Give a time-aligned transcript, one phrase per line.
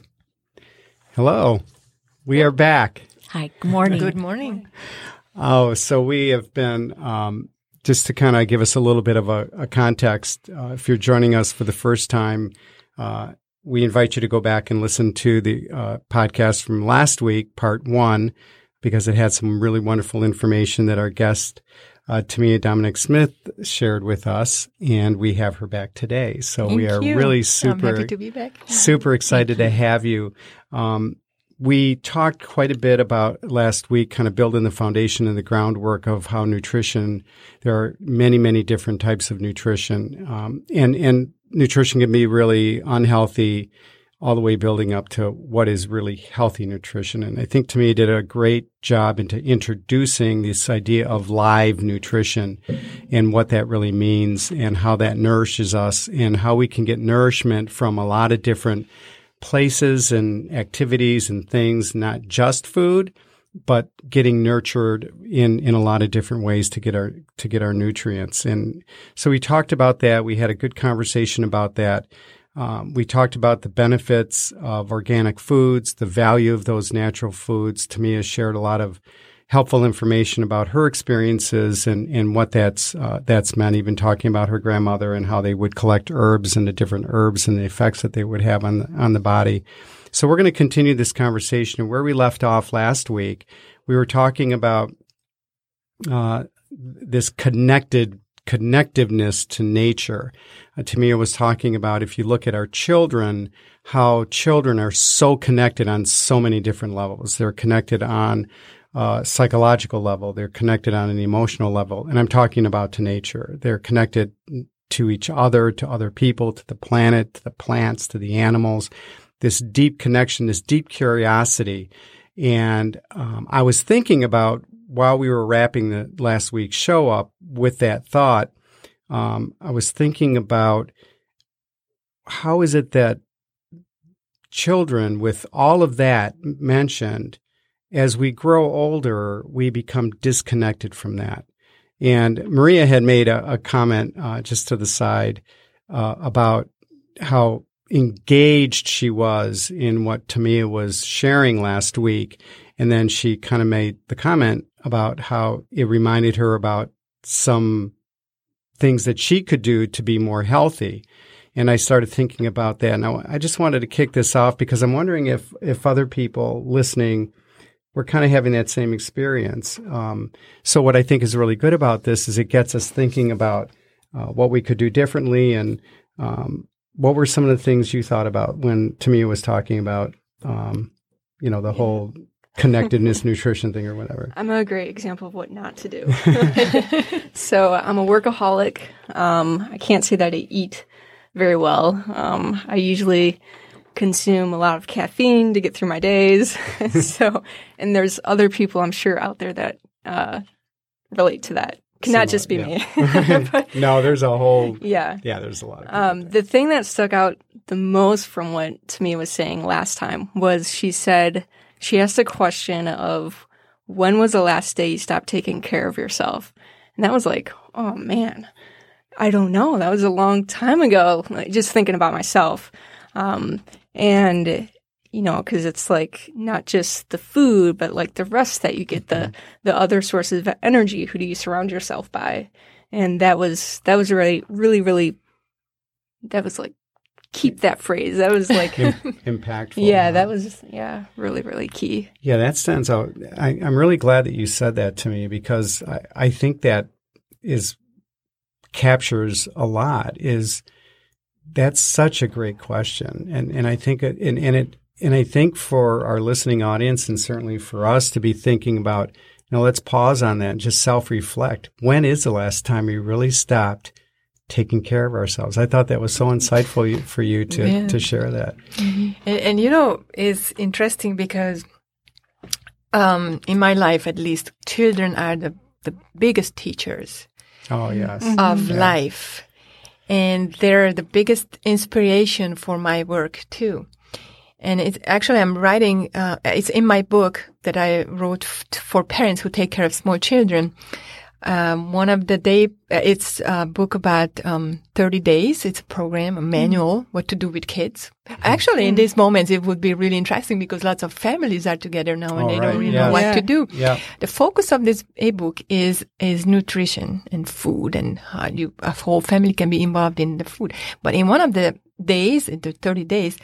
[1.15, 1.61] Hello.
[2.25, 3.01] We are back.
[3.29, 3.49] Hi.
[3.61, 3.99] Good morning.
[3.99, 4.67] Good morning.
[5.33, 7.47] Oh, so we have been, um,
[7.85, 10.89] just to kind of give us a little bit of a, a context, uh, if
[10.89, 12.51] you're joining us for the first time,
[12.97, 13.31] uh,
[13.63, 17.55] we invite you to go back and listen to the uh, podcast from last week,
[17.55, 18.33] part one,
[18.81, 21.61] because it had some really wonderful information that our guest,
[22.09, 26.41] uh, Tamia Dominic Smith, shared with us, and we have her back today.
[26.41, 27.15] So Thank we are you.
[27.15, 28.51] really I'm super, happy to be back.
[28.65, 30.33] super excited to have you.
[30.75, 31.15] Um,
[31.57, 35.43] we talked quite a bit about last week, kind of building the foundation and the
[35.43, 37.23] groundwork of how nutrition.
[37.61, 42.81] There are many, many different types of nutrition, um, and and nutrition can be really
[42.81, 43.71] unhealthy,
[44.19, 47.23] all the way building up to what is really healthy nutrition.
[47.23, 52.59] And I think Tamia, did a great job into introducing this idea of live nutrition
[53.11, 56.99] and what that really means, and how that nourishes us, and how we can get
[56.99, 58.87] nourishment from a lot of different
[59.41, 63.13] places and activities and things, not just food,
[63.65, 67.61] but getting nurtured in, in a lot of different ways to get our, to get
[67.61, 68.45] our nutrients.
[68.45, 68.83] And
[69.15, 70.25] so we talked about that.
[70.25, 72.07] We had a good conversation about that.
[72.55, 77.85] Um, we talked about the benefits of organic foods, the value of those natural foods.
[77.85, 79.01] Tamia shared a lot of
[79.47, 83.75] helpful information about her experiences and, and what that's uh, that's meant.
[83.75, 87.47] Even talking about her grandmother and how they would collect herbs and the different herbs
[87.47, 89.63] and the effects that they would have on the, on the body.
[90.11, 91.87] So we're going to continue this conversation.
[91.87, 93.45] Where we left off last week,
[93.85, 94.95] we were talking about
[96.09, 100.31] uh, this connected connectiveness to nature.
[100.77, 103.49] Uh, Tamia was talking about if you look at our children,
[103.85, 107.37] how children are so connected on so many different levels.
[107.37, 108.47] They're connected on
[108.95, 110.31] uh, psychological level.
[110.31, 112.07] They're connected on an emotional level.
[112.07, 113.57] And I'm talking about to nature.
[113.59, 114.31] They're connected
[114.91, 118.89] to each other, to other people, to the planet, to the plants, to the animals.
[119.41, 121.89] This deep connection, this deep curiosity.
[122.37, 127.31] And um, I was thinking about while we were wrapping the last week's show up
[127.45, 128.51] with that thought,
[129.09, 130.91] um, I was thinking about
[132.27, 133.19] how is it that
[134.51, 137.39] children, with all of that mentioned,
[137.95, 141.45] as we grow older, we become disconnected from that.
[142.01, 145.41] And Maria had made a, a comment uh, just to the side
[145.89, 146.69] uh, about
[147.21, 152.41] how engaged she was in what Tamia was sharing last week.
[152.77, 156.91] And then she kind of made the comment about how it reminded her about
[157.23, 157.93] some
[158.77, 161.05] things that she could do to be more healthy.
[161.55, 162.99] And I started thinking about that.
[162.99, 166.61] Now, I just wanted to kick this off because I'm wondering if, if other people
[166.67, 167.31] listening
[167.95, 169.79] were kind of having that same experience.
[169.89, 170.31] Um,
[170.63, 173.71] so what I think is really good about this is it gets us thinking about
[174.13, 175.81] uh, what we could do differently and
[176.19, 180.13] um, what were some of the things you thought about when Tamia was talking about,
[180.43, 180.91] um,
[181.41, 182.13] you know, the whole
[182.57, 184.31] connectedness nutrition thing or whatever.
[184.35, 186.05] I'm a great example of what not to do.
[187.33, 188.79] so I'm a workaholic.
[189.13, 190.85] Um, I can't say that I eat
[191.33, 192.01] very well.
[192.13, 193.41] Um, I usually
[193.95, 196.57] consume a lot of caffeine to get through my days.
[197.01, 197.43] so,
[197.79, 200.41] and there's other people I'm sure out there that uh,
[201.11, 201.79] relate to that.
[202.01, 202.65] Can Cannot just be yeah.
[202.65, 203.47] me.
[203.51, 205.17] But, no, there's a whole yeah.
[205.23, 205.39] yeah.
[205.39, 205.85] There's a lot.
[205.85, 209.97] Of Um, the thing that stuck out the most from what Tamia was saying last
[209.97, 211.47] time was she said
[211.79, 213.47] she asked a question of
[213.87, 216.53] when was the last day you stopped taking care of yourself,
[216.95, 218.47] and that was like, oh man,
[219.17, 219.77] I don't know.
[219.77, 221.23] That was a long time ago.
[221.29, 222.71] Like, just thinking about myself,
[223.13, 223.61] um,
[223.95, 224.69] and
[225.15, 228.83] you know, because it's like not just the food, but like the rest that you
[228.83, 229.41] get, the mm-hmm.
[229.63, 231.05] the other sources of energy.
[231.05, 232.49] Who do you surround yourself by?
[232.91, 235.15] And that was that was really really really
[236.23, 236.73] that was like
[237.31, 238.17] keep that phrase.
[238.17, 238.93] That was like Im-
[239.25, 239.73] impactful.
[239.77, 242.09] yeah, that was yeah really really key.
[242.19, 243.13] Yeah, that stands out.
[243.37, 246.89] I, I'm really glad that you said that to me because I, I think that
[247.41, 247.77] is
[248.73, 250.17] captures a lot.
[250.19, 250.61] Is
[251.53, 255.23] that's such a great question, and and I think it, and and it and I
[255.23, 259.61] think for our listening audience and certainly for us to be thinking about, you know,
[259.61, 261.69] let's pause on that and just self reflect.
[261.81, 263.91] When is the last time we really stopped
[264.47, 265.57] taking care of ourselves.
[265.57, 267.87] I thought that was so insightful for you to, Yeah.
[267.87, 268.55] to share that.
[268.77, 271.65] And, and you know, it's interesting because
[272.93, 277.27] um, in my life, at least, children are the, the biggest teachers
[277.71, 278.23] Oh, yes.
[278.37, 279.43] of life.
[280.07, 283.87] And they're the biggest inspiration for my work too.
[284.59, 289.03] And it's actually, I'm writing, uh, it's in my book that I wrote f- for
[289.03, 290.73] parents who take care of small children.
[291.45, 295.63] Um, one of the day, uh, it's a book about, um, 30 days.
[295.63, 298.09] It's a program, a manual, what to do with kids.
[298.41, 302.15] Actually, in these moments, it would be really interesting because lots of families are together
[302.15, 302.71] now and Oh, they right.
[302.71, 303.05] don't really Yeah.
[303.07, 303.33] know what Yeah.
[303.35, 303.67] to do.
[303.71, 303.99] Yeah.
[304.21, 309.21] The focus of this ebook is is nutrition and food, and how you a whole
[309.21, 310.73] family can be involved in the food.
[311.03, 313.37] But in one of the days, in the thirty days,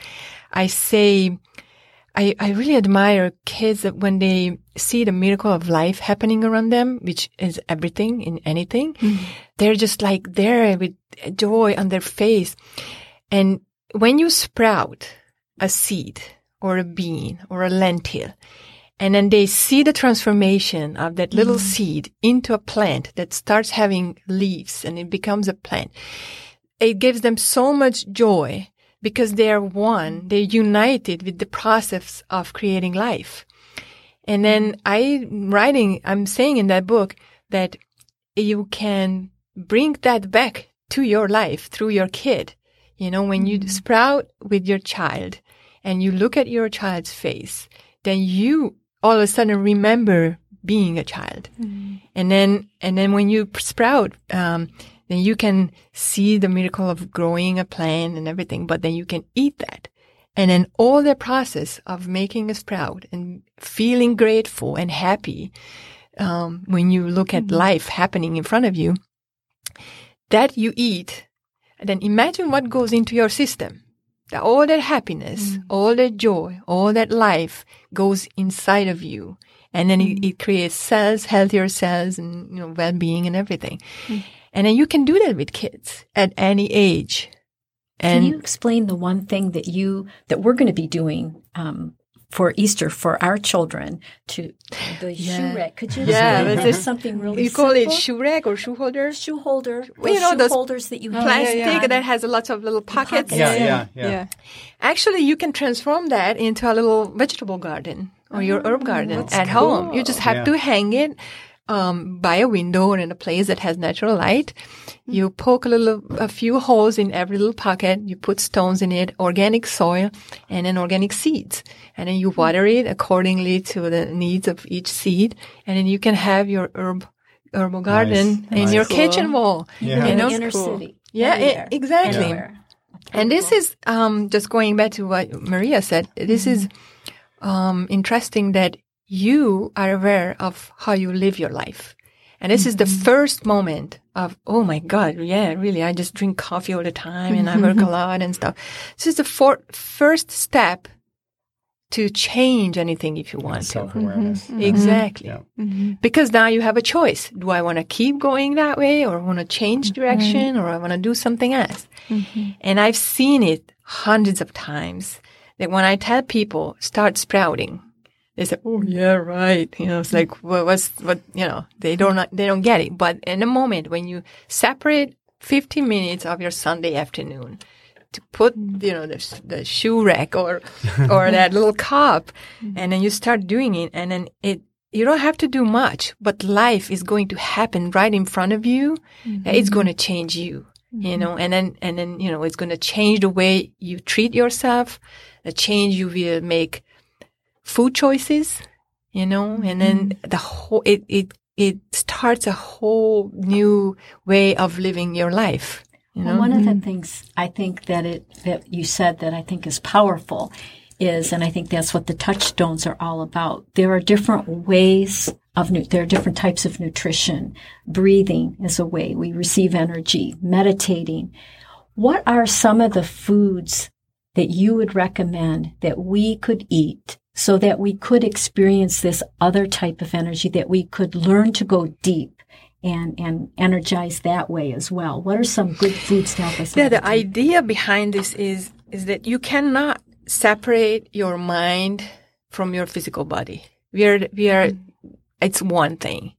[0.52, 1.38] I say,
[2.14, 6.70] I I really admire kids that when they see the miracle of life happening around
[6.70, 9.24] them, which is everything in anything, mm-hmm.
[9.58, 10.94] they're just like there with
[11.36, 12.56] joy on their face,
[13.30, 13.60] and
[13.92, 15.08] when you sprout
[15.60, 16.20] a seed
[16.60, 18.32] or a bean or a lentil,
[18.98, 21.64] and then they see the transformation of that little mm-hmm.
[21.64, 25.90] seed into a plant that starts having leaves and it becomes a plant.
[26.78, 28.68] It gives them so much joy
[29.02, 33.44] because they are one, they're united with the process of creating life.
[34.24, 37.16] And then I writing, I'm saying in that book
[37.50, 37.76] that
[38.36, 42.54] you can bring that back to your life through your kid.
[42.96, 45.40] You know, when you sprout with your child
[45.82, 47.68] and you look at your child's face,
[48.04, 51.48] then you all of a sudden remember being a child.
[52.14, 54.68] And then, and then when you sprout, um,
[55.12, 59.04] then you can see the miracle of growing a plant and everything, but then you
[59.04, 59.88] can eat that.
[60.34, 65.52] And then all the process of making a sprout and feeling grateful and happy,
[66.16, 67.56] um, when you look at mm-hmm.
[67.56, 68.94] life happening in front of you,
[70.30, 71.28] that you eat,
[71.82, 73.84] then imagine what goes into your system.
[74.30, 75.62] That all that happiness, mm-hmm.
[75.68, 79.36] all that joy, all that life goes inside of you.
[79.74, 80.24] And then it, mm-hmm.
[80.24, 83.82] it creates cells, healthier cells and, you know, well-being and everything.
[84.06, 84.24] Mm.
[84.52, 87.30] And then you can do that with kids at any age.
[88.00, 91.42] And Can you explain the one thing that you that we're going to be doing
[91.54, 91.94] um,
[92.30, 94.52] for Easter for our children to
[95.00, 95.36] the Yeah.
[95.36, 95.76] shoe rack?
[95.76, 96.64] Could you Yeah, explain but that?
[96.64, 99.12] this- something really you call it shoe rack or shoe holder?
[99.12, 99.84] shoe holder?
[99.96, 102.64] Well, you know, shoe those holders that you have Plastic on- that has lots of
[102.64, 103.30] little pockets.
[103.30, 103.36] pockets.
[103.36, 103.86] Yeah, Yeah.
[103.94, 104.26] yeah, yeah.
[104.80, 109.48] Actually, you can transform that into a little vegetable garden or your herb garden at
[109.48, 109.92] home.
[109.94, 110.44] You just have Yeah.
[110.44, 111.12] to hang it
[111.68, 114.52] um, by a window or in a place that has natural light.
[115.06, 118.00] You poke a little, a few holes in every little pocket.
[118.04, 120.10] You put stones in it, organic soil,
[120.48, 121.62] and then organic seeds.
[121.96, 125.34] And then you water it accordingly to the needs of each seed.
[125.66, 127.06] And then you can have your herb,
[127.54, 128.72] herbal garden in Nice.
[128.74, 128.96] your Cool.
[128.96, 129.68] kitchen wall.
[129.80, 130.04] Yeah.
[130.06, 130.28] You in know?
[130.28, 130.78] the inner cool.
[130.78, 130.96] city.
[131.12, 131.68] Yeah, Everywhere.
[131.70, 132.24] e- exactly.
[132.24, 132.58] Everywhere.
[133.12, 136.08] And this is um, just going back to what Maria said.
[136.16, 136.68] This is
[137.40, 138.76] um, interesting that
[139.12, 141.94] you are aware of how you live your life.
[142.40, 143.02] And this is the mm-hmm.
[143.02, 147.34] first moment of, oh my God, yeah, really, I just drink coffee all the time
[147.34, 147.90] and I work a mm-hmm.
[147.90, 148.54] lot and stuff.
[148.96, 150.88] This is the for- first step
[151.90, 153.66] to change anything if you want to.
[153.66, 154.46] Self-awareness.
[154.46, 154.62] Mm-hmm.
[154.62, 155.28] Exactly.
[155.28, 155.94] Yeah.
[156.00, 157.28] Because now you have a choice.
[157.36, 160.78] Do I want to keep going that way or want to change direction or I
[160.78, 161.86] want to do something else?
[162.62, 165.20] And I've seen it hundreds of times
[165.58, 167.82] that when I tell people start sprouting,
[168.36, 170.16] they say, "Oh yeah, right." You know, it's mm-hmm.
[170.16, 171.20] like, well, what's what?
[171.34, 172.96] You know, they don't they don't get it.
[172.96, 177.58] But in a moment when you separate 15 minutes of your Sunday afternoon
[178.12, 178.84] to put, mm-hmm.
[178.84, 180.62] you know, the the shoe rack or
[181.10, 182.78] or that little cup, mm-hmm.
[182.78, 184.62] and then you start doing it, and then it
[184.92, 188.52] you don't have to do much, but life is going to happen right in front
[188.52, 188.96] of you.
[189.24, 192.68] It's going to change you, you know, and then, and then, you know, it's going
[192.68, 195.00] to change the way you treat yourself,
[195.44, 196.84] the change you will make
[197.62, 198.60] food choices,
[199.12, 199.78] you know, and mm-hmm.
[199.78, 205.84] then the whole, it, it, it starts a whole new way of living your life.
[206.14, 206.30] You know?
[206.32, 206.80] Well, one of the mm-hmm.
[206.80, 210.52] things I think that it that you said that I think is powerful
[211.00, 213.64] is, and I think that's what the touchstones are all about.
[213.74, 217.54] There are different ways of nu- there are different types of nutrition.
[217.86, 220.34] Breathing is a way we receive energy.
[220.42, 221.32] Meditating.
[221.94, 223.90] What are some of the foods
[224.34, 229.66] that you would recommend that we could eat so that we could experience this other
[229.66, 232.42] type of energy that we could learn to go deep
[232.84, 235.22] and and energize that way as well.
[235.22, 236.76] What are some good foods to help us?
[236.76, 242.04] Yeah, the idea behind this is is that you cannot separate your mind
[242.50, 243.64] from your physical body.
[243.92, 244.70] We are we are
[245.40, 246.34] it's one thing.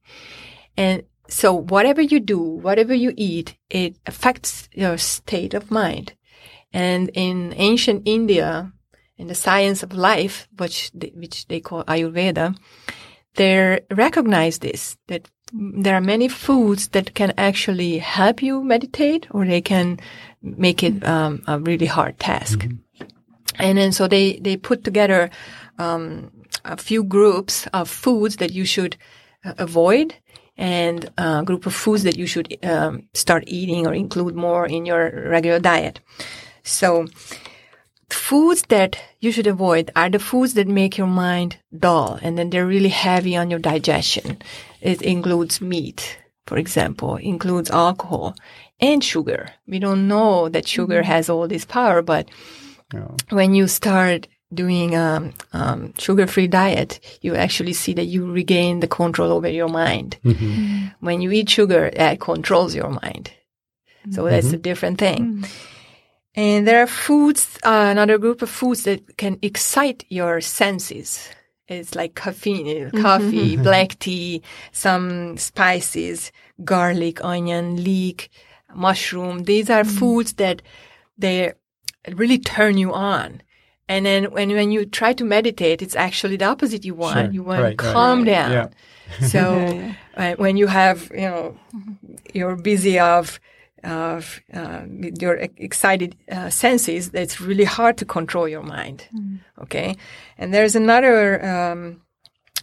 [0.76, 6.14] And so whatever you do, whatever you eat, it affects your state of mind.
[6.72, 8.72] And in ancient India,
[9.16, 12.56] in the science of life, which they, which they call Ayurveda,
[13.34, 19.44] they recognize this, that there are many foods that can actually help you meditate or
[19.44, 19.98] they can
[20.42, 22.60] make it um, a really hard task.
[22.60, 23.06] Mm-hmm.
[23.58, 25.30] And then so they, they put together
[25.78, 26.30] um,
[26.64, 28.96] a few groups of foods that you should
[29.44, 30.14] uh, avoid
[30.56, 34.86] and a group of foods that you should um, start eating or include more in
[34.86, 36.00] your regular diet.
[36.62, 37.06] So
[38.14, 42.50] foods that you should avoid are the foods that make your mind dull and then
[42.50, 44.38] they're really heavy on your digestion.
[44.80, 48.34] It includes meat, for example, includes alcohol
[48.80, 49.50] and sugar.
[49.66, 51.10] We don't know that sugar mm-hmm.
[51.10, 52.28] has all this power, but
[53.30, 58.80] when you start doing a um, um, sugar-free diet, you actually see that you regain
[58.80, 60.18] the control over your mind.
[60.24, 60.86] Mm-hmm.
[61.00, 63.32] When you eat sugar, it controls your mind.
[64.10, 64.30] So mm-hmm.
[64.30, 65.44] that's a different thing.
[66.36, 66.40] Mm-hmm.
[66.40, 71.28] And there are foods, uh, another group of foods that can excite your senses.
[71.68, 73.00] It's like caffeine, mm-hmm.
[73.00, 78.30] coffee, black tea, some spices, garlic, onion, leek,
[78.74, 79.44] mushroom.
[79.44, 79.98] These are mm.
[79.98, 80.60] foods that
[81.16, 81.52] they
[82.12, 83.40] really turn you on.
[83.88, 87.18] And then when, when you try to meditate, it's actually the opposite you want.
[87.18, 87.32] Sure.
[87.32, 88.26] You want right, to calm right.
[88.26, 88.50] down.
[88.50, 89.26] Yeah.
[89.26, 90.32] So yeah, yeah.
[90.32, 91.58] Uh, when you have, you know,
[92.32, 93.40] you're busy of,
[93.84, 94.82] of uh,
[95.20, 99.08] your excited uh, senses, it's really hard to control your mind.
[99.14, 99.38] Mm.
[99.62, 99.96] Okay.
[100.38, 102.00] And there's another, um,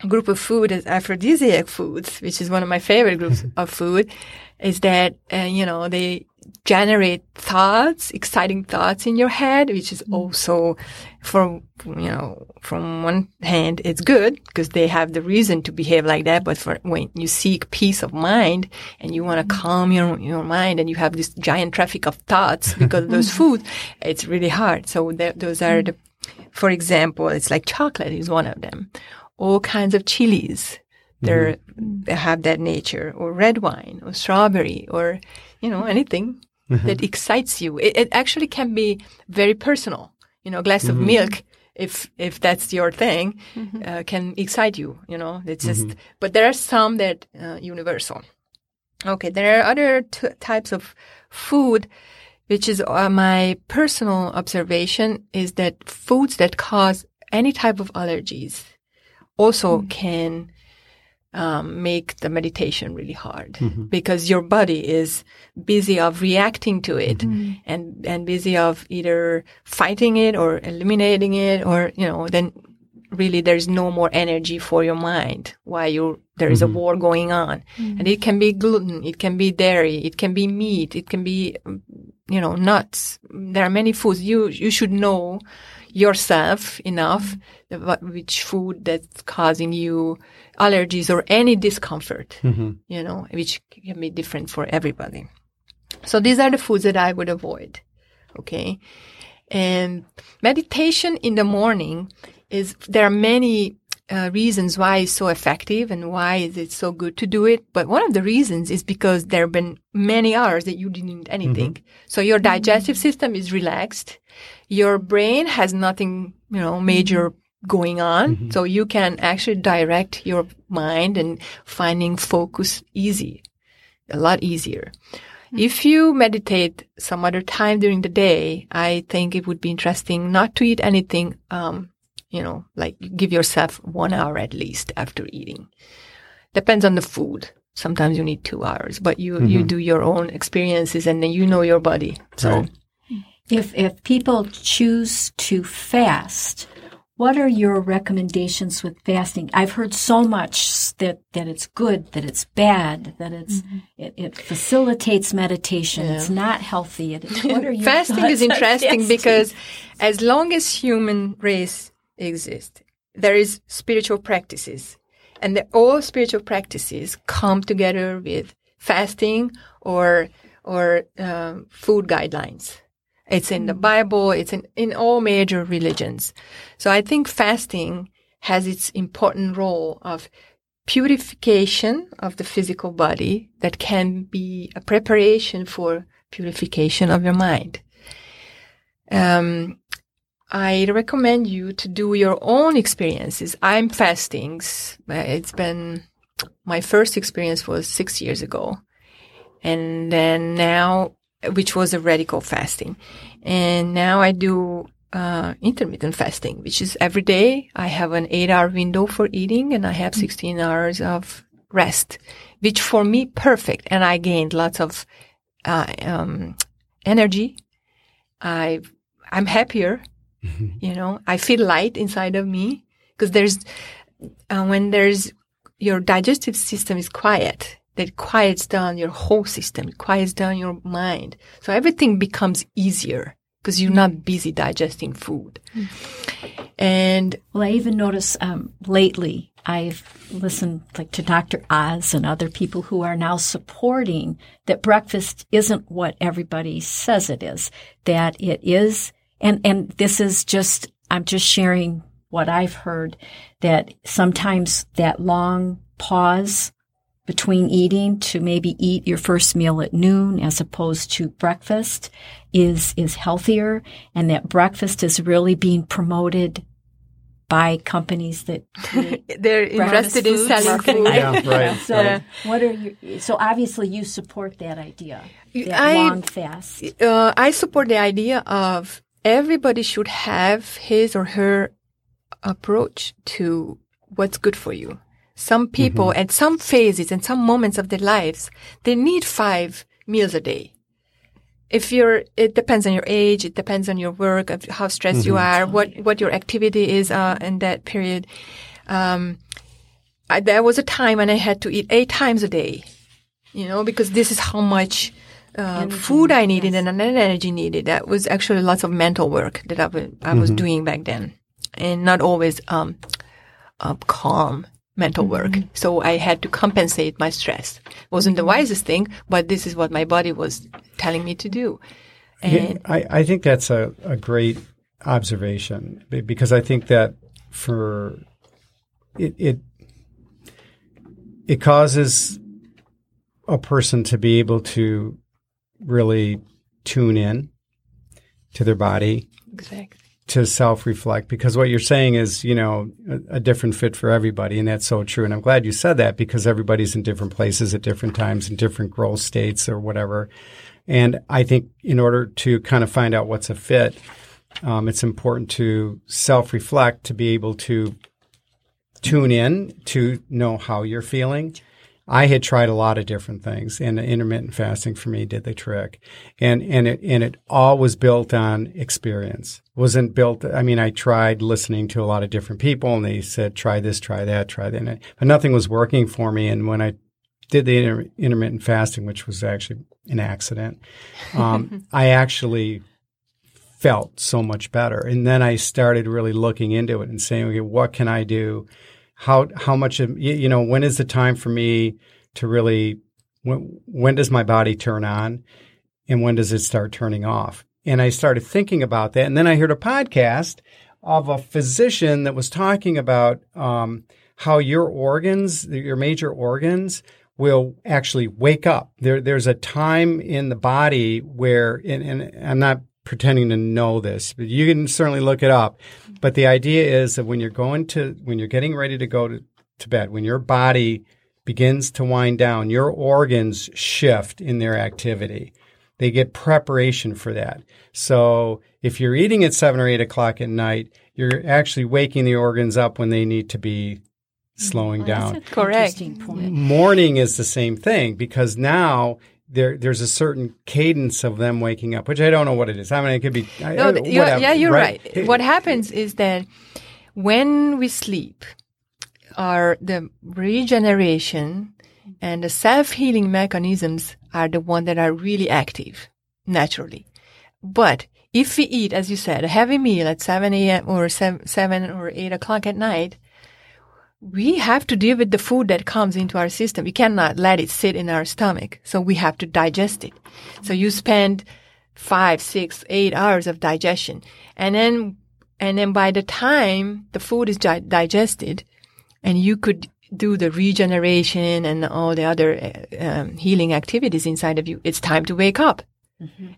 [0.08, 4.12] group of food is aphrodisiac foods, which is one of my favorite groups of food,
[4.60, 6.26] is that, uh, you know, they
[6.66, 10.14] generate thoughts, exciting thoughts in your head, which is mm.
[10.14, 10.78] also
[11.22, 16.06] from, you know, from one hand, it's good because they have the reason to behave
[16.06, 16.44] like that.
[16.44, 18.70] But for when you seek peace of mind
[19.00, 19.60] and you want to mm.
[19.60, 23.30] calm your, your mind and you have this giant traffic of thoughts because of those
[23.30, 23.38] mm.
[23.38, 23.64] foods,
[24.02, 24.88] it's really hard.
[24.88, 25.96] So those are the,
[26.52, 28.92] for example, it's like chocolate is one of them.
[29.38, 30.80] All kinds of chilies.
[31.24, 32.02] They're, mm-hmm.
[32.02, 35.20] they have that nature or red wine or strawberry or,
[35.62, 36.88] you know, anything mm-hmm.
[36.88, 37.78] that excites you.
[37.78, 39.00] It, it, actually can be
[39.30, 40.12] very personal.
[40.44, 41.02] You know, a glass mm-hmm.
[41.02, 41.44] of milk,
[41.76, 43.82] if if that's your thing, mm-hmm.
[43.86, 45.00] uh, can excite you.
[45.08, 45.88] You know, it's just.
[45.88, 46.00] Mm-hmm.
[46.20, 48.22] But there are some that uh, universal.
[49.06, 50.94] Okay, there are other t- types of
[51.30, 51.88] food,
[52.48, 58.64] which is uh, my personal observation is that foods that cause any type of allergies
[59.38, 59.90] also mm.
[59.90, 60.52] can
[61.34, 63.86] um, make the meditation really hard mm-hmm.
[63.86, 65.24] because your body is
[65.64, 67.54] busy of reacting to it mm-hmm.
[67.66, 72.52] and and busy of either fighting it or eliminating it or you know then
[73.12, 76.76] really there's no more energy for your mind while you there is mm-hmm.
[76.76, 78.00] a war going on mm-hmm.
[78.00, 81.24] and it can be gluten it can be dairy it can be meat it can
[81.24, 81.56] be
[82.30, 85.40] you know nuts there are many foods you you should know
[85.96, 87.36] yourself enough
[87.72, 88.10] mm-hmm.
[88.12, 90.18] which food that's causing you
[90.60, 92.72] allergies or any discomfort, mm-hmm.
[92.88, 95.28] you know, which can be different for everybody.
[96.06, 97.80] So these are the foods that I would avoid.
[98.40, 98.80] Okay.
[99.50, 100.06] And
[100.42, 102.12] meditation in the morning
[102.50, 103.78] is, there are many
[104.12, 107.66] uh, reasons why it's so effective and why is it so good to do it.
[107.72, 111.22] But one of the reasons is because there have been many hours that you didn't
[111.22, 111.76] eat anything.
[111.76, 111.86] Mm-hmm.
[112.08, 114.20] So your digestive system is relaxed.
[114.68, 117.34] Your brain has nothing, you know, major
[117.68, 118.36] going on.
[118.36, 118.50] Mm-hmm.
[118.52, 123.44] So you can actually direct your mind and finding focus easy,
[124.10, 124.92] a lot easier.
[124.92, 125.60] Mm-hmm.
[125.60, 130.32] If you meditate some other time during the day, I think it would be interesting
[130.32, 131.91] not to eat anything, um,
[132.32, 135.68] you know, like give yourself one hour at least after eating.
[136.54, 137.50] Depends on the food.
[137.76, 139.46] Sometimes you need two hours, but you, mm-hmm.
[139.46, 142.18] you do your own experiences and then you know your body.
[142.38, 142.62] So.
[142.62, 142.72] Right.
[143.50, 146.68] If, if people choose to fast,
[147.22, 149.50] what are your recommendations with fasting?
[149.54, 153.78] I've heard so much that, that it's good, that it's bad, that it's mm-hmm.
[153.98, 156.06] it, it, facilitates meditation.
[156.06, 156.14] Yeah.
[156.14, 157.16] It's not healthy.
[157.16, 159.54] It, what are your fasting is interesting because
[160.00, 161.91] as long as human race
[162.28, 162.82] exists,
[163.16, 164.98] there is spiritual practices,
[165.42, 169.52] and the, all spiritual practices come together with fasting
[169.82, 170.30] or
[170.64, 172.78] or um, food guidelines.
[173.28, 173.82] It's in the mm.
[173.82, 174.32] Bible.
[174.32, 176.34] It's in, in all major religions.
[176.78, 178.10] So I think fasting
[178.42, 180.30] has its important role of
[180.86, 187.82] purification of the physical body that can be a preparation for purification of your mind.
[189.12, 189.80] Um,
[190.52, 193.56] I recommend you to do your own experiences.
[193.62, 194.62] I'm fasting.
[195.08, 196.04] It's been
[196.66, 198.78] my first experience was six years ago.
[199.64, 201.16] And then now,
[201.54, 202.98] which was a radical fasting.
[203.44, 208.50] And now I do uh, intermittent fasting, which is every day I have an eight
[208.50, 212.18] hour window for eating and I have 16 hours of rest,
[212.60, 213.88] which for me perfect.
[213.92, 215.06] And I gained lots of
[215.66, 216.58] uh, um,
[217.06, 217.58] energy.
[218.42, 218.82] I
[219.32, 220.02] I'm happier.
[220.80, 223.60] You know, I feel light inside of me because there's
[224.50, 225.32] uh, when there's
[225.78, 227.78] your digestive system is quiet.
[227.96, 229.90] That quiets down your whole system.
[229.90, 231.36] It quiets down your mind.
[231.60, 235.60] So everything becomes easier because you're not busy digesting food.
[236.80, 241.64] And Well, I even notice um, lately I've listened like to Dr.
[241.70, 247.44] Oz and other people who are now supporting that breakfast isn't what everybody says it
[247.44, 247.70] is.
[248.06, 253.18] That it is, and and this is just I'm just sharing what I've heard
[253.60, 256.72] that sometimes that long pause
[257.26, 262.10] between eating to maybe eat your first meal at noon as opposed to breakfast
[262.54, 263.84] is is healthier
[264.16, 266.66] and that breakfast is really being promoted
[267.48, 268.64] by companies that
[269.40, 271.06] they're interested in selling food.
[271.06, 271.78] Yeah, right.
[271.80, 272.24] So right.
[272.46, 275.22] what are you so obviously you support that idea.
[275.54, 277.02] That I- long fast.
[277.02, 281.72] uh, I support the idea of everybody should have his or her
[282.44, 283.78] approach to
[284.16, 285.00] what's good for you.
[285.36, 288.52] Some people at some phases and some moments of their lives,
[288.84, 290.74] they need five meals a day.
[291.70, 295.38] If you're, it depends on your age, it depends on your work, how stressed you
[295.38, 298.28] are, what, what your activity is, uh, in that period.
[298.88, 299.38] Um,
[300.30, 302.84] I, there was a time when I had to eat eight times a day,
[303.54, 305.14] you know, because this is how much
[305.58, 307.86] uh, food I needed and then energy needed.
[307.86, 311.34] That was actually lots of mental work that I wa- I was doing back then,
[311.74, 312.96] and not always um,
[313.80, 314.66] uh, calm
[314.96, 315.58] mental work.
[315.74, 317.80] So I had to compensate my stress.
[318.12, 320.68] wasn't the wisest thing, but this is what my body was
[320.98, 321.80] telling me to do.
[322.44, 324.58] Yeah, I, I think that's a, a great
[325.06, 327.16] observation because I think that
[327.50, 328.20] for
[329.18, 329.60] it, it
[331.48, 332.40] it causes
[333.48, 335.18] a person to be able to
[335.86, 336.42] really
[336.84, 337.50] tune in
[338.54, 340.00] to their body exactly.
[340.28, 344.10] to self reflect because what you're saying is, you know, a, a different fit for
[344.10, 344.60] everybody.
[344.60, 345.26] And that's so true.
[345.26, 348.56] And I'm glad you said that because everybody's in different places at different times in
[348.56, 350.30] different growth states or whatever.
[350.88, 353.96] And I think in order to kind of find out what's a fit,
[354.64, 357.96] um, it's important to self reflect to be able to
[359.02, 361.56] tune in to know how you're feeling.
[362.14, 365.54] I had tried a lot of different things, and intermittent fasting for me did the
[365.54, 366.02] trick.
[366.40, 369.62] And and it and it all was built on experience.
[369.76, 370.44] wasn't built.
[370.44, 373.80] I mean, I tried listening to a lot of different people, and they said try
[373.80, 376.50] this, try that, try that, and- but nothing was working for me.
[376.50, 376.96] And when I
[377.50, 380.80] did the inter- intermittent fasting, which was actually an accident,
[381.34, 382.82] um, I actually
[383.80, 385.00] felt so much better.
[385.00, 388.68] And then I started really looking into it and saying, okay, what can I do?
[389.22, 391.98] How how much of you know when is the time for me
[392.34, 392.98] to really
[393.44, 395.44] when when does my body turn on
[396.08, 397.64] and when does it start turning off?
[397.86, 400.62] And I started thinking about that, and then I heard a podcast
[401.04, 404.06] of a physician that was talking about um,
[404.38, 407.04] how your organs, your major organs,
[407.38, 408.92] will actually wake up.
[408.98, 414.00] There, there's a time in the body where, and, and I'm not pretending to know
[414.00, 415.80] this, but you can certainly look it up.
[416.20, 419.28] But the idea is that when you're going to, when you're getting ready to go
[419.28, 419.44] to,
[419.80, 421.04] to bed, when your body
[421.46, 425.54] begins to wind down, your organs shift in their activity.
[425.98, 427.64] They get preparation for that.
[427.94, 432.36] So if you're eating at seven or eight o'clock at night, you're actually waking the
[432.36, 434.02] organs up when they need to be
[434.56, 435.34] slowing down.
[435.34, 436.20] That's an Correct.
[436.20, 436.52] point.
[436.52, 439.18] Morning is the same thing because now
[439.52, 442.78] there there's a certain cadence of them waking up, which I don't know what it
[442.78, 442.92] is.
[442.92, 445.02] I mean, it could be No, I- you're, whatever, yeah, you're right.
[445.28, 446.46] What happens is that
[447.14, 448.46] when we sleep,
[449.38, 451.74] our the regeneration
[452.22, 456.10] and the self-healing mechanisms are the ones that are really active
[456.46, 457.06] naturally.
[457.62, 460.88] But if we eat, as you said, a heavy meal at 7 a.m.
[460.88, 463.18] or 7, 7 or 8 o'clock at night,
[464.22, 466.86] we have to deal with the food that comes into our system.
[466.86, 468.80] We cannot let it sit in our stomach.
[468.84, 470.14] So we have to digest it.
[470.62, 471.44] So you spend
[471.96, 474.22] five, six, eight hours of digestion.
[474.56, 475.18] And then,
[475.60, 478.64] and then by the time the food is di- digested
[479.24, 484.60] and you could do the regeneration and all the other uh, um, healing activities inside
[484.60, 485.82] of you, it's time to wake up.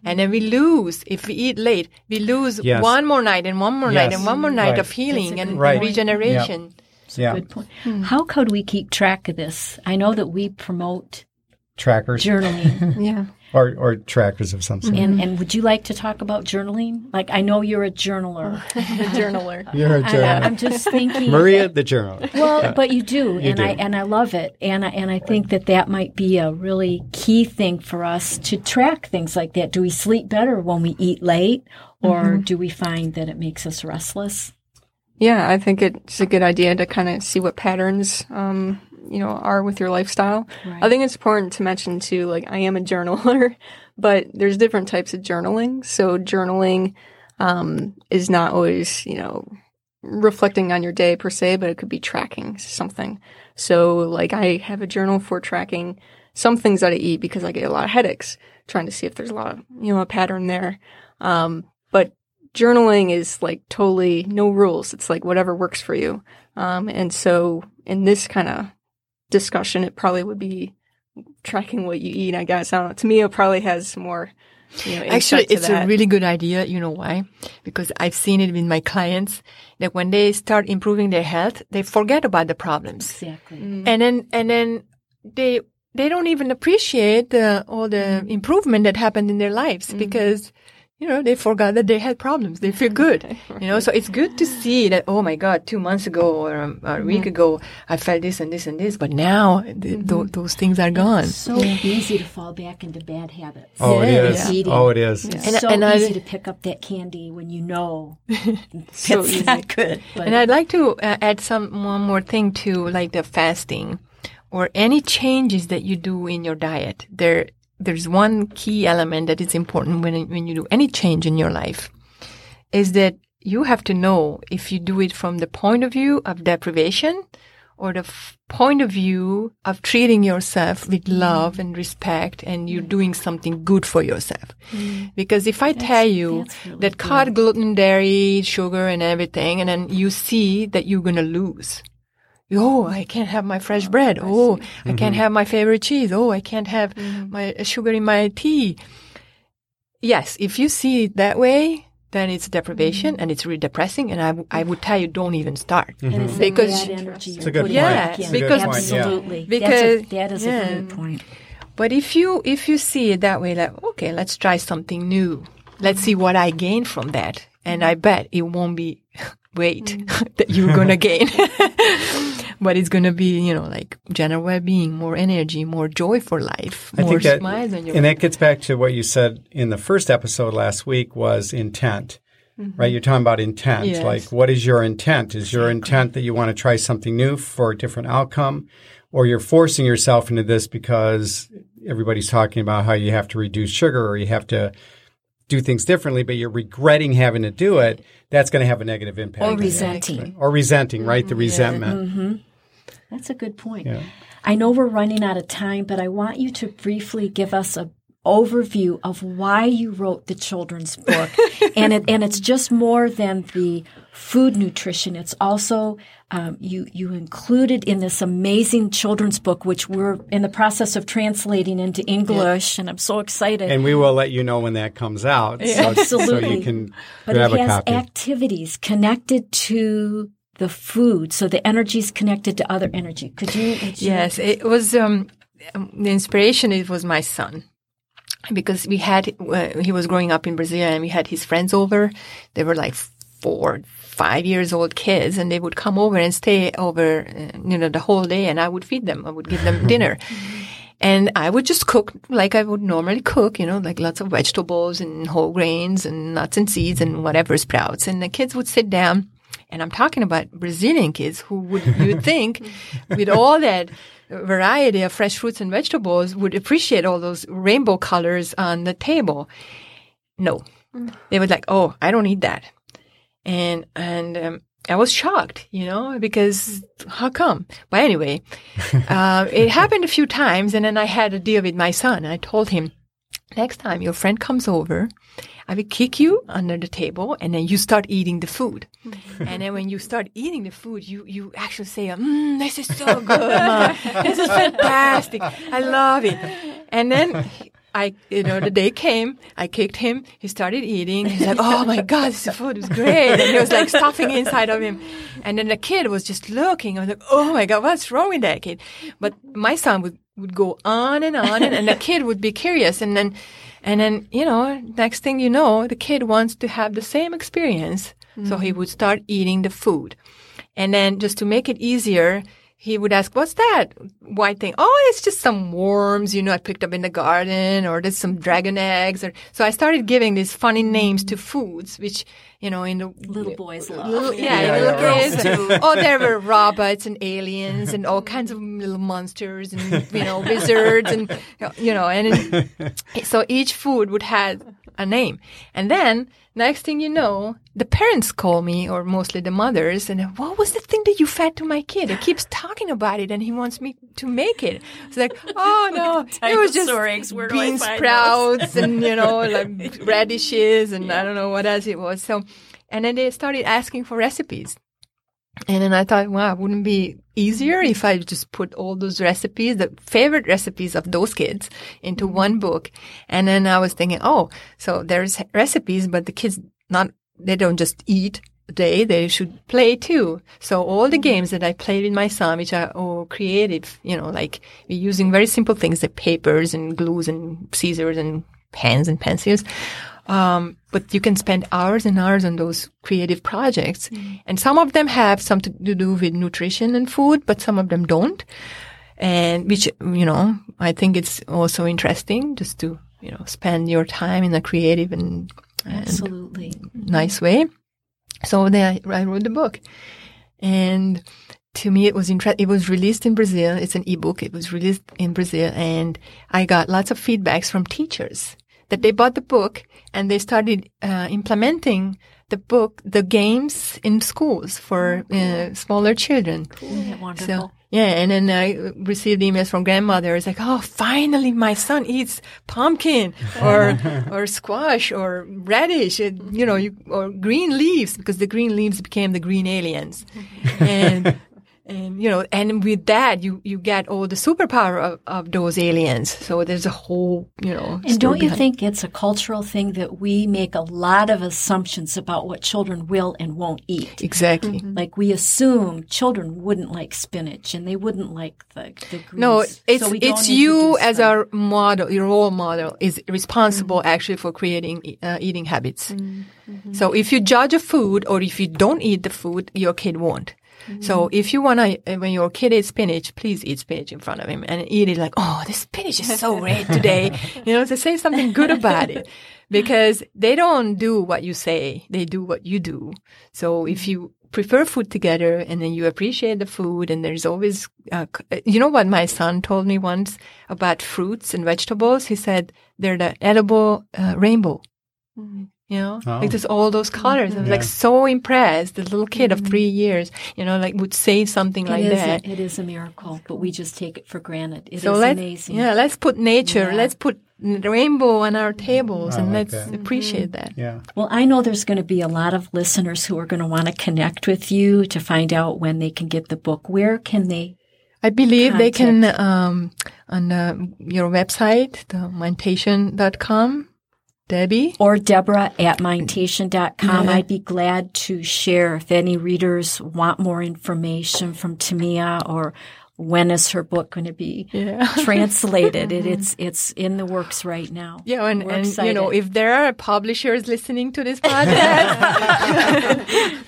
[0.04, 2.84] And then we lose, if we eat late, we lose Yes.
[2.84, 4.80] one more night and one more night and one more night Right.
[4.80, 5.80] of healing and, and Right.
[5.80, 6.74] regeneration.
[6.78, 6.83] It's
[7.18, 7.34] a Yeah.
[7.36, 7.68] good point.
[7.84, 8.04] Hmm.
[8.04, 9.80] How could we keep track of this?
[9.86, 11.26] I know that we promote
[11.76, 12.96] Trackers journaling.
[13.04, 13.26] Yeah.
[13.52, 14.96] or, or trackers of some sort.
[14.96, 17.06] and, and would you like to talk about journaling?
[17.12, 18.62] Like, I know you're a journaler.
[18.74, 19.74] The journaler.
[19.74, 20.44] You're a I, journal.
[20.44, 21.32] I'm just thinking.
[21.32, 22.20] Maria, the journal.
[22.34, 23.64] Well, but you do, and do.
[23.64, 26.52] I and I love it, and I and I think that that might be a
[26.52, 29.72] really key thing for us to track things like that.
[29.72, 31.64] Do we sleep better when we eat late,
[32.02, 32.42] or mm-hmm.
[32.42, 34.54] do we find that it makes us restless?
[35.18, 39.20] Yeah, I think it's a good idea to kind of see what patterns, um, you
[39.20, 40.48] know, are with your lifestyle.
[40.82, 43.56] I think it's important to mention too, like I am a journaler,
[43.98, 45.86] but there's different types of journaling.
[45.86, 46.96] So journaling,
[47.40, 49.48] um, is not always, you know,
[50.02, 53.20] reflecting on your day per se, but it could be tracking something.
[53.56, 56.00] So like I have a journal for tracking
[56.34, 59.06] some things that I eat because I get a lot of headaches, trying to see
[59.06, 60.80] if there's a lot of, you know, a pattern there.
[61.22, 61.66] Um,
[62.54, 64.94] journaling is like totally no rules.
[64.94, 66.24] It's like whatever works for you.
[66.56, 68.68] Um, and so in this kind of
[69.30, 70.74] discussion, it probably would be
[71.44, 72.36] tracking what you eat.
[72.36, 72.94] I guess I don't know.
[72.94, 74.32] To me, it probably has more.
[74.86, 75.84] You know, Actually, it's that.
[75.84, 76.66] a really good idea.
[76.66, 77.26] You know why?
[77.64, 79.44] Because I've seen it with my clients
[79.78, 83.12] that when they start improving their health, they forget about the problems.
[83.12, 83.60] Exactly.
[83.60, 83.88] Mm.
[83.88, 84.84] And then, and then
[85.24, 85.62] they,
[85.94, 88.30] they don't even appreciate the, all the mm.
[88.32, 90.00] improvement that happened in their lives mm.
[90.00, 90.52] because,
[91.00, 92.60] you know, they forgot that they had problems.
[92.62, 93.38] They feel good.
[93.62, 96.56] You know, so it's good to see that, oh my God, two months ago or
[96.56, 97.28] a, a week mm-hmm.
[97.30, 100.28] ago, I felt this and this and this, but now th- tho- mm-hmm.
[100.28, 101.26] those things are gone.
[101.28, 103.80] So easy to fall back into bad habits.
[103.80, 104.24] Oh, it Yeah.
[104.30, 104.52] is.
[104.52, 104.74] Eating.
[104.74, 105.24] Oh, it is.
[105.26, 108.18] It's And- so and I- easy to pick up that candy when you know
[108.92, 109.44] So it's easy.
[109.46, 110.02] not good.
[110.16, 114.00] But And I'd like to uh, add some one more thing to like the fasting
[114.52, 117.06] or any changes that you do in your diet.
[117.10, 117.48] There,
[117.86, 121.52] there's one key element that is important when when you do any change in your
[121.52, 121.90] life,
[122.72, 126.22] is that you have to know if you do it from the point of view
[126.26, 127.24] of deprivation
[127.78, 132.82] or the f- point of view of treating yourself with love and respect and you're
[132.82, 134.54] doing something good for yourself.
[135.16, 139.90] Because if I tell you really that cut gluten, dairy, sugar and everything, and then
[139.90, 141.84] you see that you're going to lose.
[142.56, 144.20] Oh, I can't have my fresh ah, bread.
[144.22, 145.14] Oh, I can't mm-hmm.
[145.16, 146.12] have my favorite cheese.
[146.12, 147.32] Oh, I can't have mm-hmm.
[147.32, 148.78] my uh, sugar in my tea.
[150.02, 153.22] Yes, if you see it that way, then it's deprivation mm-hmm.
[153.22, 154.12] and it's really depressing.
[154.12, 155.96] And I, w- I would tell you, don't even start.
[156.02, 157.74] and it's Because- that bad energy It's a good point.
[157.74, 158.32] back Yeah, in.
[158.32, 160.60] because- absolutely, Because- That's a, that is yeah.
[160.60, 161.24] a great point.
[161.76, 165.44] But if you if you see it that way, like okay, let's try something new.
[165.80, 169.02] Let's see what I gain from that, and I bet it won't be
[169.56, 169.98] weight
[170.38, 171.28] that you're gonna gain,
[172.60, 176.94] but it's gonna be you know like general well-being, more energy, more joy for life,
[176.98, 179.48] I more think that, smiles on your and that gets back to what you said
[179.52, 182.20] in the first episode last week was intent,
[182.60, 182.80] mm-hmm.
[182.80, 182.92] right?
[182.92, 183.88] You're talking about intent.
[183.88, 184.04] Yes.
[184.04, 185.36] Like, what is your intent?
[185.36, 188.68] Is your intent that you want to try something new for a different outcome,
[189.12, 191.50] or you're forcing yourself into this because
[191.88, 194.72] everybody's talking about how you have to reduce sugar or you have to
[195.58, 198.04] do things differently, but you're regretting having to do it.
[198.30, 199.44] That's going to have a negative impact.
[199.44, 200.36] Or resenting.
[200.38, 201.26] Or resenting, right?
[201.26, 201.40] The mm-hmm.
[201.40, 202.10] resentment.
[202.10, 202.36] Mm-hmm.
[203.12, 203.86] That's a good point.
[203.86, 204.02] Yeah.
[204.44, 207.78] I know we're running out of time, but I want you to briefly give us
[207.78, 207.92] a
[208.26, 211.30] overview of why you wrote the children's book.
[211.76, 215.16] and it and it's just more than the food nutrition.
[215.16, 215.98] It's also
[216.32, 221.06] um, you you included in this amazing children's book, which we're in the process of
[221.06, 223.70] translating into English, and I'm so excited.
[223.70, 225.62] And we will let you know when that comes out.
[225.62, 226.58] So, so Absolutely.
[226.58, 226.94] you can
[227.26, 227.92] but grab it a has copy.
[227.92, 233.30] activities connected to the food, so the energy is connected to other energy.
[233.32, 233.74] Could you?
[233.74, 235.28] you- Yes, it was um,
[235.74, 236.72] the inspiration.
[236.72, 237.64] It was my son
[238.52, 241.74] because we had uh, he was growing up in Brazil and we had his friends
[241.74, 242.12] over.
[242.54, 242.94] They were like
[243.44, 247.78] four, five years old kids, and they would come over and stay over, uh, you
[247.78, 249.26] know, the whole day, and I would feed them.
[249.26, 250.18] I would give them dinner.
[251.02, 254.30] And I would just cook like I would normally cook, you know, like lots of
[254.30, 258.08] vegetables and whole grains and nuts and seeds and whatever sprouts.
[258.08, 259.30] And the kids would sit down
[259.70, 262.62] and I'm talking about Brazilian kids who would, you think,
[263.10, 263.90] with all that
[264.44, 269.50] variety of fresh fruits and vegetables, would appreciate all those rainbow colors on the table.
[270.38, 270.64] No,
[271.30, 272.64] they would like, oh, I don't eat that,
[273.46, 277.66] and and um, I was shocked, you know, because how come?
[277.90, 278.42] But anyway,
[279.10, 282.26] uh, it happened a few times, and then I had a deal with my son.
[282.26, 282.92] I told him,
[283.56, 285.10] next time your friend comes over,
[285.68, 288.88] I will kick you under the table and then you start eating the food.
[289.40, 292.88] and then when you start eating the food, you, you actually say, mm, this is
[292.88, 293.96] so good, Mom.
[294.24, 295.42] This is fantastic.
[295.42, 296.38] I love it.
[296.90, 297.46] And then
[297.96, 301.28] I, you know, the day came, I kicked him, he started eating.
[301.28, 303.40] He's like, oh my God, this food is great.
[303.40, 305.00] And he was like stuffing inside of him.
[305.44, 306.98] And then the kid was just looking.
[306.98, 308.82] I was like, oh my God, what's wrong with that kid?
[309.20, 312.52] But my son would, would go on and on and, and the kid would be
[312.52, 313.02] curious.
[313.02, 313.36] And then,
[313.84, 317.34] and then, you know, next thing you know, the kid wants to have the same
[317.34, 318.14] experience.
[318.46, 318.78] So he mm.
[318.78, 320.16] would start eating the food.
[320.76, 322.42] And then just to make it easier,
[322.84, 324.74] he would ask, what's that white thing?
[324.78, 328.18] Oh, it's just some worms, you know, I picked up in the garden or there's
[328.18, 329.24] some dragon eggs.
[329.24, 332.26] Or, so I started giving these funny names to foods, which,
[332.60, 334.10] you know, in the Little boys love.
[334.10, 335.30] little, yeah, Yeah, little yeah,
[335.70, 335.80] kids.
[335.82, 340.42] oh, there were robots and aliens and all kinds of little monsters and, you know,
[340.42, 341.32] wizards and,
[341.78, 342.70] you know, and
[343.24, 344.62] so each food would have
[344.98, 345.40] a name.
[345.74, 350.22] And then next thing you know, the parents call me or mostly the mothers and
[350.38, 352.10] what was the thing that you fed to my kid?
[352.10, 354.82] He keeps talking about it and he wants me to make it.
[355.08, 360.92] It's like, oh no, it was just eggs, bean sprouts and, you know, like radishes
[360.92, 362.22] and I don't know what else it was.
[362.22, 362.44] So,
[362.90, 364.76] and then they started asking for recipes.
[365.68, 369.22] And then I thought, wow, wouldn't it be easier if I just put all those
[369.22, 371.70] recipes, the favorite recipes of those kids
[372.02, 372.36] into mm-hmm.
[372.36, 372.92] one book?
[373.30, 377.78] And then I was thinking, oh, so there's recipes, but the kids not, they don't
[377.78, 378.42] just eat
[378.74, 380.42] day, they should play too.
[380.60, 381.22] So all the mm-hmm.
[381.22, 385.32] games that I played with my son, which are all creative, you know, like using
[385.32, 389.64] very simple things like papers and glues and scissors and pens and pencils.
[390.28, 394.10] Um, but you can spend hours and hours on those creative projects.
[394.46, 397.90] And some of them have something to do with nutrition and food, but some of
[397.90, 398.44] them don't.
[399.18, 404.06] And which, you know, I think it's also interesting just to, you know, spend your
[404.06, 405.52] time in a creative and,
[405.86, 406.74] and Absolutely.
[406.94, 407.68] nice way.
[408.46, 409.80] So then I, I wrote the book.
[410.60, 411.22] And
[411.76, 413.78] to me, it was inter- it was released in Brazil.
[413.78, 414.42] It's an ebook.
[414.44, 416.18] It was released in Brazil and
[416.50, 418.56] I got lots of feedbacks from teachers
[418.90, 422.18] that they bought the book and they started uh, implementing
[422.50, 426.68] the book, the games in schools for uh, smaller children.
[427.20, 427.48] Wonderful?
[427.48, 432.42] So yeah, and then I received emails from grandmothers like, "Oh, finally, my son eats
[432.66, 433.96] pumpkin or
[434.32, 439.32] or squash or radish, you know, you, or green leaves because the green leaves became
[439.32, 440.26] the green aliens."
[440.80, 441.40] and
[441.86, 445.78] and you know, and with that, you you get all the superpower of, of those
[445.78, 446.30] aliens.
[446.30, 448.00] So there's a whole, you know.
[448.06, 451.42] And don't you behind- think it's a cultural thing that we make a lot of
[451.42, 454.22] assumptions about what children will and won't eat?
[454.24, 454.80] exactly?
[454.80, 454.94] Mm-hmm.
[454.94, 459.34] Like we assume children wouldn't like spinach and they wouldn't like the, the greens.
[459.34, 461.28] No, it's So it's you as them.
[461.28, 464.08] our model, your role model is responsible mm-hmm.
[464.08, 466.12] actually for creating uh, eating habits.
[466.12, 466.94] Mm-hmm.
[466.94, 470.16] So if you judge a food or if you don't eat the food, your kid
[470.18, 470.56] won't.
[471.02, 474.42] So if you wanna, uh, when your kid eats spinach, please eat spinach in front
[474.42, 477.40] of him and eat it like, oh, this spinach is so red today.
[477.66, 479.28] You know, to say something good about it.
[479.70, 483.14] Because they don't do what you say, they do what you do.
[483.54, 487.90] So if you prefer food together and then you appreciate the food and there's always,
[488.12, 488.28] uh,
[488.66, 490.38] you know what my son told me once
[490.70, 492.28] about fruits and vegetables?
[492.28, 494.82] He said they're the edible uh, rainbow.
[495.90, 496.40] You know, Oh.
[496.40, 497.56] like just all those colors.
[497.56, 498.96] I was like so impressed.
[498.96, 502.14] The little kid of three years, you know, like would say something It like is
[502.14, 502.48] a- that.
[502.48, 504.88] it is a miracle, but we just take it for granted.
[504.88, 505.76] It is so let's, amazing.
[505.76, 506.96] yeah, let's put nature, Yeah.
[506.96, 509.94] let's put rainbow on our tables I and like let's that.
[509.96, 510.72] appreciate that.
[510.76, 511.00] Yeah.
[511.16, 513.68] Well, I know there's going to be a lot of listeners who are going to
[513.68, 516.90] want to connect with you to find out when they can get the book.
[516.90, 517.76] Where can they?
[518.24, 519.92] I believe they can, um,
[520.30, 523.90] on uh, your website, the mentation.com,
[524.54, 524.96] Debbie.
[525.00, 527.26] Or Deborah at mindtation.com.
[527.26, 527.32] Yeah.
[527.32, 532.76] I'd be glad to share if any readers want more information from Tamia or
[533.28, 535.08] when is her book going to be Yeah.
[535.24, 536.12] translated.
[536.12, 536.34] it, mm-hmm.
[536.34, 538.22] it's, it's in the works right now.
[538.26, 541.74] Yeah, and, and you know, if there are publishers listening to this podcast,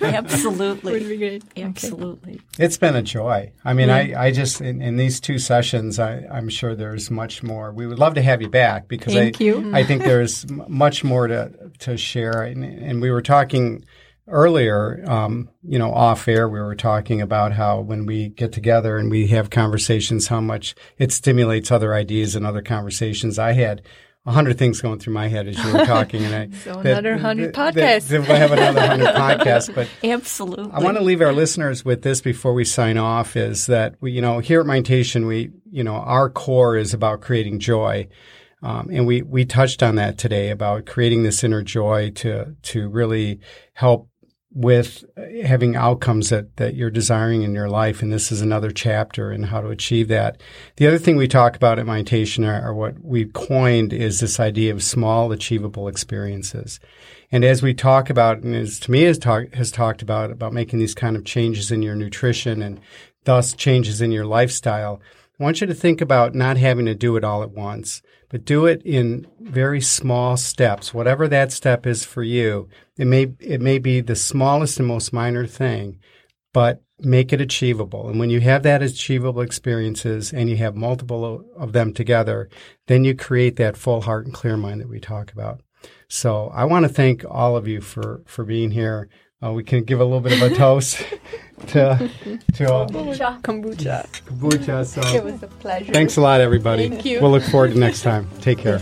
[0.00, 0.92] Absolutely.
[0.92, 1.44] would be great.
[1.56, 2.40] Absolutely.
[2.58, 3.52] It's been a joy.
[3.64, 7.42] I mean, I, I just, in, in these two sessions, I, I'm sure there's much
[7.42, 7.72] more.
[7.72, 9.70] We would love to have you back because Thank I, you.
[9.74, 12.42] I think there's much more to, to share.
[12.42, 13.84] And, and we were talking
[14.28, 18.96] earlier, um, you know, off air, we were talking about how when we get together
[18.96, 23.38] and we have conversations, how much it stimulates other ideas and other conversations.
[23.38, 23.82] I had
[24.24, 27.12] a hundred things going through my head as you were talking, and I So another
[27.12, 28.08] 100 that- podcasts.
[28.08, 30.72] that we'll have another hundred podcasts, but Absolutely.
[30.72, 34.10] I want to leave our listeners with this before we sign off is that we,
[34.10, 38.08] you know, here at Mindtation, we, you know, our core is about creating joy.
[38.62, 42.88] Um, and we, we touched on that today about creating this inner joy to, to
[42.88, 43.38] really
[43.74, 44.08] help
[44.56, 45.04] with
[45.44, 48.00] having outcomes that, that you're desiring in your life.
[48.00, 50.40] And this is another chapter in how to achieve that.
[50.76, 54.40] The other thing we talk about at Mindtation are, are what we've coined is this
[54.40, 56.80] idea of small achievable experiences.
[57.30, 60.78] And as we talk about, and as Tamia has, talk, has talked about, about making
[60.78, 62.80] these kind of changes in your nutrition and
[63.24, 65.02] thus changes in your lifestyle,
[65.38, 68.44] I want you to think about not having to do it all at once, but
[68.44, 70.92] do it in very small steps.
[70.92, 75.12] Whatever that step is for you, it may it may be the smallest and most
[75.12, 75.98] minor thing,
[76.52, 78.08] but make it achievable.
[78.08, 82.48] And when you have that achievable experiences and you have multiple of them together,
[82.86, 85.60] then you create that full heart and clear mind that we talk about.
[86.08, 89.08] So I want to thank all of you for for being here.
[89.44, 90.98] Uh, we can give a little bit of a toast
[91.68, 92.10] to
[92.54, 93.42] to uh, Kombucha.
[93.42, 94.06] Kombucha.
[94.24, 94.86] kombucha.
[94.86, 95.92] So It was a pleasure.
[95.92, 96.88] thanks a lot, everybody.
[96.88, 97.20] Thank you.
[97.20, 98.26] We'll look forward to next time.
[98.40, 98.80] Take care.